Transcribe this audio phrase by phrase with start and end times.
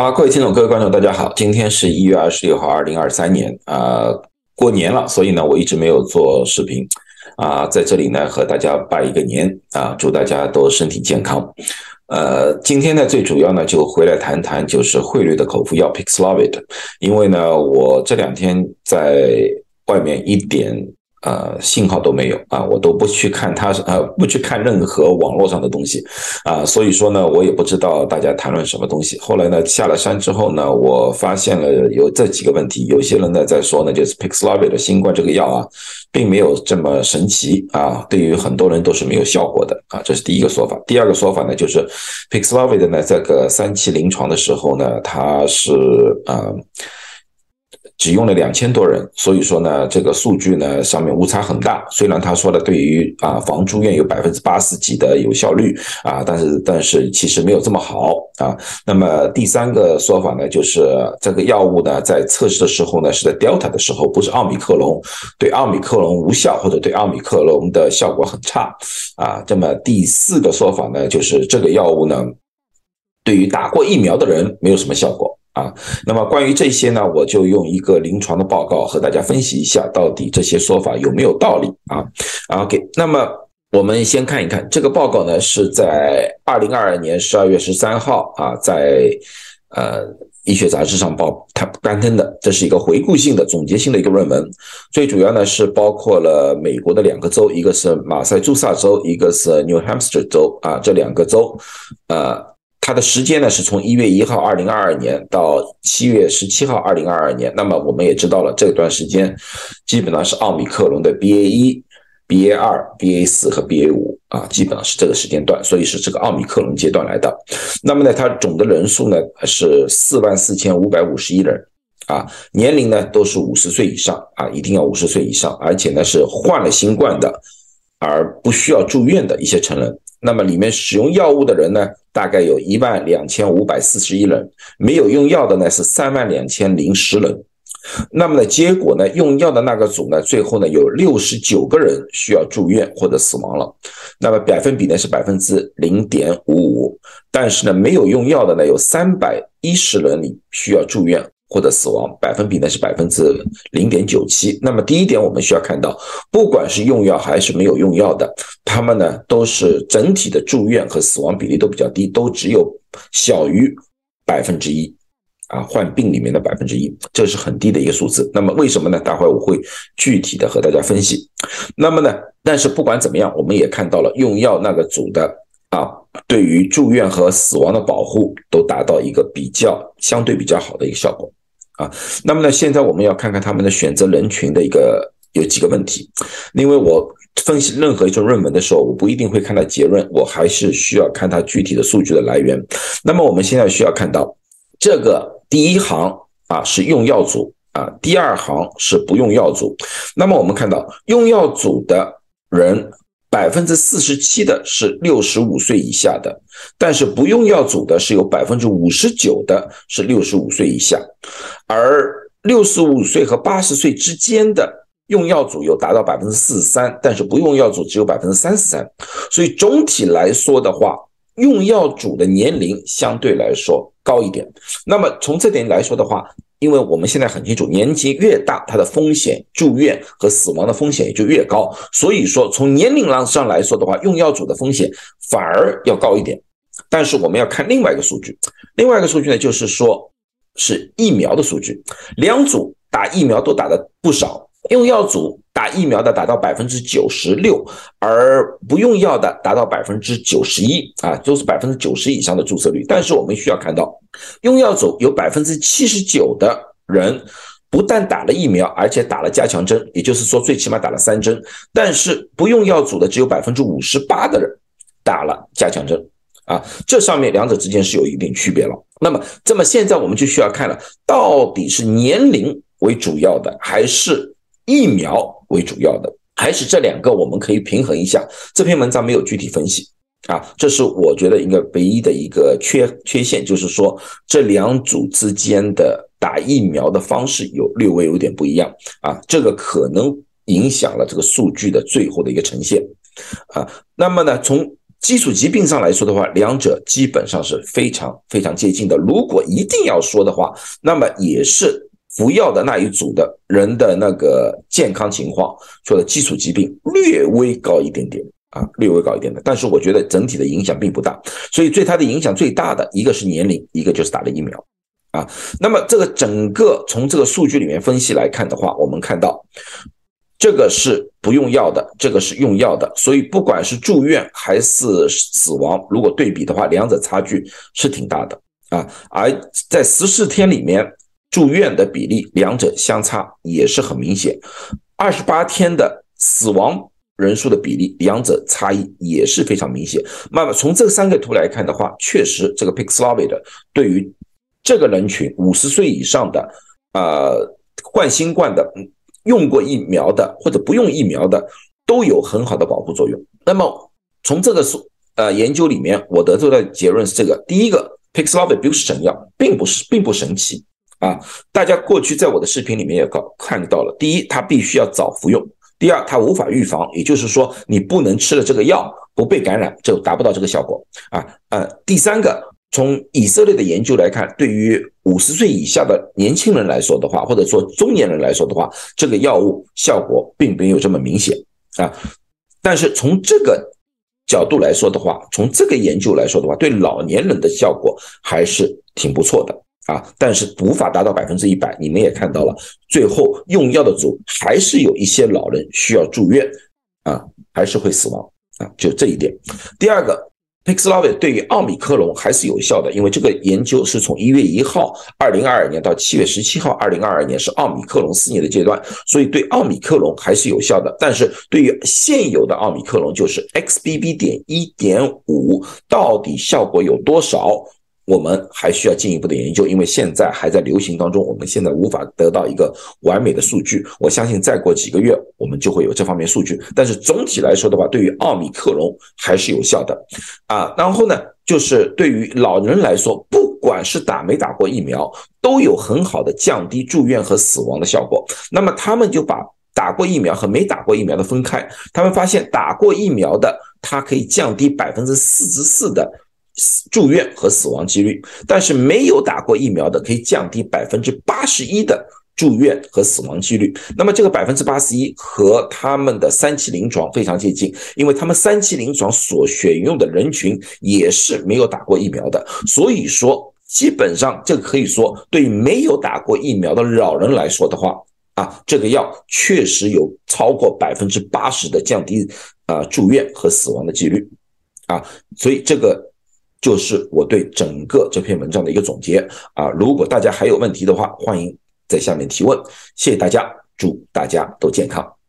[0.00, 4.08] 好，各位听众、各位观众，大家好，今天是一月二十六号，二零二三年啊，
[4.56, 6.88] 过年了，所以呢，我一直没有做视频
[7.36, 11.46] 啊，在这里呢，和大家拜一个年啊，祝大家都身体健康。
[12.06, 16.58] 呃，今天呢，最主要呢，就回来谈谈就是汇率的口服药 Pixlovid，
[17.00, 19.50] 因为呢，我这两天在
[19.88, 20.82] 外面一点。
[21.22, 26.02] 呃，信号都没有啊，我都不去看它，呃，不去看任何网络上的东西，
[26.44, 29.18] 啊，所以说呢，我也不知道大家谈论什么东西。
[29.18, 32.86] 后来呢，下了山之后呢，我发现了有这几个问题。
[32.86, 35.66] 有些人呢在说呢，就是 Pixlovid 的新冠这个药啊，
[36.10, 40.80] 并没有这么神奇啊，对于很多人都是没有效果的啊，这是第一个说法。
[40.86, 41.86] 第二个说法呢，就是
[42.30, 45.72] Pixlovid 呢，这个三期临床的时候呢，它是
[46.24, 46.50] 啊。
[48.00, 51.84] 只用了两千多人，所以说呢，这个数据呢上面误差很大。
[51.90, 58.56] 虽然他说的对于啊防住院有百分之八十几的有效率啊，但是但是其实没有这么好啊。
[58.86, 60.80] 那么第三个说法呢，就是
[61.20, 64.98] 这个药物呢在测试的时候呢是在 Delta 的时候，不是奥密克戎，
[65.38, 68.74] 对奥密克戎无效或者对奥密克戎的效果很差
[69.16, 69.44] 啊。
[69.46, 72.24] 这么第四个说法呢，就是这个药物呢
[73.24, 75.36] 对于打过疫苗的人没有什么效果。
[75.52, 75.74] 啊，
[76.06, 82.06] 那么关于这些呢，我就用一个临床的报告和大家分析一下，到底这些说法有没有道理啊
[82.62, 83.28] ？OK，那么
[83.72, 89.10] 我们先看一看这个报告呢，是在二零二二年十二月十三号啊，在
[89.70, 90.04] 呃
[90.44, 94.48] 医学杂志上报它刊登的，这是一个回顾性的、总结性的一个论文，
[94.92, 101.58] 最主要呢是包括了美国的两个州，一个是马赛诸塞州，一个是 New Hampshire 州啊，这两个州，
[102.06, 102.50] 呃。
[102.90, 107.52] 它的时间呢是从一月一号二零二二年到七月十七号二零二二年。
[107.54, 109.32] 那么我们也知道了，这段时间
[109.86, 111.84] 基本上是奥密克戎的 BA 一、
[112.26, 117.32] BA 二、BA 四和 BA 五啊，基本上是这个时间段，所以是这个奥密克戎阶段来的。
[117.80, 121.54] 那么呢，它总的人数呢是四万四千五百五十一人
[122.08, 127.32] 啊，年龄呢都是五十岁以上啊，一定要五十岁以上，而且呢是患了新冠的
[128.00, 129.96] 而不需要住院的一些成人。
[130.20, 131.88] 那么里面使用药物的人呢？
[132.12, 137.44] 大概有一万两千五百四十一人没有用药的呢，是三万两千零十人。
[138.10, 143.74] 那么呢，结果呢，用药的那个组呢，最后呢有六十九个人需要住院或者死亡了。
[144.18, 146.98] 那么百分比呢是百分之零点五五。
[147.30, 151.24] 但是呢，没有用药的呢有三百一十人里需要住院。
[151.50, 153.22] 或者死亡百分比呢是百分之
[153.72, 154.58] 零点九七。
[154.62, 155.98] 那么第一点，我们需要看到，
[156.30, 158.32] 不管是用药还是没有用药的，
[158.64, 162.72] 他们呢都是整体的住院和死亡比例都比较低，都只有
[163.12, 163.74] 小于
[164.24, 164.94] 百分之一
[165.48, 168.30] 啊，患病里面的百分之一，这是很低的一个数字。
[168.32, 169.00] 那么为什么呢？
[169.00, 169.60] 待会儿我会
[169.96, 171.28] 具体的和大家分析。
[171.76, 175.28] 那么呢，但是不管怎么样，我们也看到了用药那个组的
[175.70, 175.90] 啊，
[176.28, 181.28] 对于住院和死亡的保护都达到一个比较相对比较好的一个效果。
[181.80, 181.90] 啊，
[182.24, 186.10] 那么呢，现在我们要看看他们的选择人群的一个有几个问题，
[186.52, 187.08] 因为我
[187.42, 192.62] 分析任何一种论文的时候，我不一定会看到结论，我还是需要看它具体的数据的来源。
[193.02, 194.36] 那么我们现在需要看到，
[194.78, 196.14] 这个第一行
[196.48, 199.74] 啊是用药组啊，第二行是不用药组。
[200.14, 202.20] 那么我们看到用药组的
[202.50, 202.90] 人。
[203.30, 206.40] 百分之四十七的是六十五岁以下的，
[206.76, 211.00] 但是不用药组的是有百分之五十九的是六十五岁以下，
[211.68, 214.70] 而六十五岁和八十岁之间的
[215.06, 218.84] 用药组有达到百分之四十三，但是不用药组只有百分之三十三，
[219.30, 220.96] 所以总体来说的话，
[221.36, 224.44] 用药组的年龄相对来说高一点。
[224.84, 226.28] 那么从这点来说的话，
[226.60, 231.74] 因为我们现在很清楚，年纪越大，它的风险住院和死亡的风险也就越高。
[231.92, 234.88] 所以说，从年龄上来说的话，用药组的风险
[235.30, 236.40] 反而要高一点。
[236.88, 238.38] 但是我们要看另外一个数据，
[238.76, 240.10] 另外一个数据呢，就是说
[240.56, 241.82] 是疫苗的数据，
[242.16, 244.48] 两组打疫苗都打的不少。
[244.68, 247.62] 用药组打疫苗的达到百分之九十六，
[247.98, 252.82] 而不用药的达到百分之九十一啊，都是百分之九十以上的注射率。
[252.88, 253.94] 但是我们需要看到，
[254.40, 257.22] 用药组有百分之七十九的人
[257.68, 261.38] 不但打了疫苗，而且打了加强针，也就是说最起码打了三针。
[261.74, 264.48] 但是不用药组的只有百分之五十八的人
[265.04, 266.02] 打了加强针
[266.46, 268.74] 啊，这上面两者之间是有一定区别了。
[268.98, 274.34] 那么，这么现在我们就需要看了，到底是年龄为主要的，还是？
[274.70, 278.24] 疫苗为主要的，还是这两个，我们可以平衡一下。
[278.54, 279.84] 这篇文章没有具体分析
[280.28, 292.80] 啊，这是我觉得一个唯一的一个缺缺陷，就是说这两组之间的打疫苗的方式有略微有点不一样啊，这个可能影响了这个数据的最后的一个呈现
[293.48, 293.66] 啊。
[293.96, 298.96] 那么呢，从基础疾病上来说的话，两者基本上是非常非常接近的。
[298.96, 305.54] 如果一定要说的话，那么也是服药的那一组的人的那个健康情况，
[305.84, 309.40] 说的基础疾病略微高一点点啊，略微高一点的。
[309.44, 311.20] 但是我觉得整体的影响并不大，
[311.52, 314.64] 所以对它的影响最大的一个是年龄，一个就是打了疫苗
[315.12, 315.28] 啊。
[315.60, 319.44] 那么这个整个从这个数据里面分析来看的话，我们看到。
[320.42, 328.40] 这个是不用药的，这个是用药的，所以不管是住院还是死亡，如果对比的话，两者差距是挺大的
[328.70, 328.88] 啊。
[329.10, 329.30] 而
[329.68, 330.82] 在十四天里面
[331.30, 334.38] 住院的比例，两者相差也是很明显。
[334.96, 340.02] 二十八天的死亡人数的比例，两者差异也是非常明显。
[340.30, 343.30] 那么从这三个图来看的话，确实这个 Paxlovid
[343.72, 344.12] 对于
[344.62, 346.48] 这个人群五十岁以上的，
[346.92, 348.70] 呃，患新冠的。
[349.24, 351.46] 用过疫苗的或者不用疫苗的
[351.84, 353.22] 都有很好的保护作用。
[353.44, 353.92] 那么
[354.22, 360.64] 从这个数呃研究里面，我得出的结论是这个：第一个，Paxlovid 不是神药，并不是并不神奇
[361.00, 361.18] 啊。
[361.52, 365.42] 大家过去在我的视频里面也搞看到了，第一，它必须要早服用；
[365.78, 370.80] 第二，它无法预防，也就是说你不能吃了这个药不被感染，就达不到这个效果
[371.10, 371.26] 啊。
[371.48, 372.48] 呃，第三个。
[372.72, 381.36] 从以色列的研究来看，对于五十岁以下的年轻人来说的话，或者说中年人来说的话，这个药物效果并没有这么明显
[381.78, 381.92] 啊。
[382.62, 383.60] 但是从这个
[384.24, 390.14] 角度来说的话，从这个研究来说的话，对老年人的效果还是挺不错的啊。
[390.16, 392.54] 但是无法达到百分之一百，你们也看到了，
[392.88, 396.48] 最后用药的组还是有一些老人需要住院
[397.04, 397.22] 啊，
[397.52, 398.22] 还是会死亡
[398.58, 399.34] 啊，就这一点。
[399.78, 400.28] 第二个。
[400.62, 410.94] Paxlovid 对于奥密克戎还是有效的，因为这个研究是从一月一号，二零二二年到七月十七号，二零二二年是奥密克戎肆虐的阶段，所以对奥密克戎还是有效的。
[411.00, 414.18] 但是对于现有的奥密克戎，就是 XBB.
[414.18, 417.64] 点一点五，到底效果有多少？
[418.10, 423.86] 我们还需要进一步的研究，因为现在还在流行当中，我们现在无法得到一个完美的数据。
[424.00, 426.60] 我相信再过几个月，我们就会有这方面数据。
[426.74, 429.96] 但是总体来说的话，对于奥密克戎还是有效的
[430.48, 430.74] 啊。
[430.76, 435.08] 然后呢，就是对于老人来说，不管是打没打过疫苗，
[435.40, 438.26] 都有很好的降低住院和死亡的效果。
[438.50, 439.36] 那么他们就把
[439.72, 446.10] 打过疫苗和没打过疫苗的分开，他们发现打过疫苗的，它可以降低百分之四十四的。
[446.90, 452.04] 住院和死亡几率，但是没有打过疫苗的可以降低百分之八十一的
[452.36, 453.74] 住院和死亡几率。
[453.96, 462.44] 那么这个百分之八十一和他们的三期临床非常接近，因为他们三期临床所选用的人群也是没有打过疫苗的。
[462.66, 467.94] 所以说，基本上这个可以说对没有打过疫苗的老人来说的话，
[468.34, 472.26] 啊，这个药确实有超过百分之八十的降低
[472.66, 474.26] 啊住院和死亡的几率
[474.86, 475.04] 啊，
[475.36, 476.09] 所以这个。
[476.60, 479.70] 就是我对整个这篇文章的一个总结啊！
[479.70, 481.56] 如果大家还有问题的话，欢迎
[481.88, 482.58] 在下面提问。
[482.96, 485.19] 谢谢大家，祝大家都健康。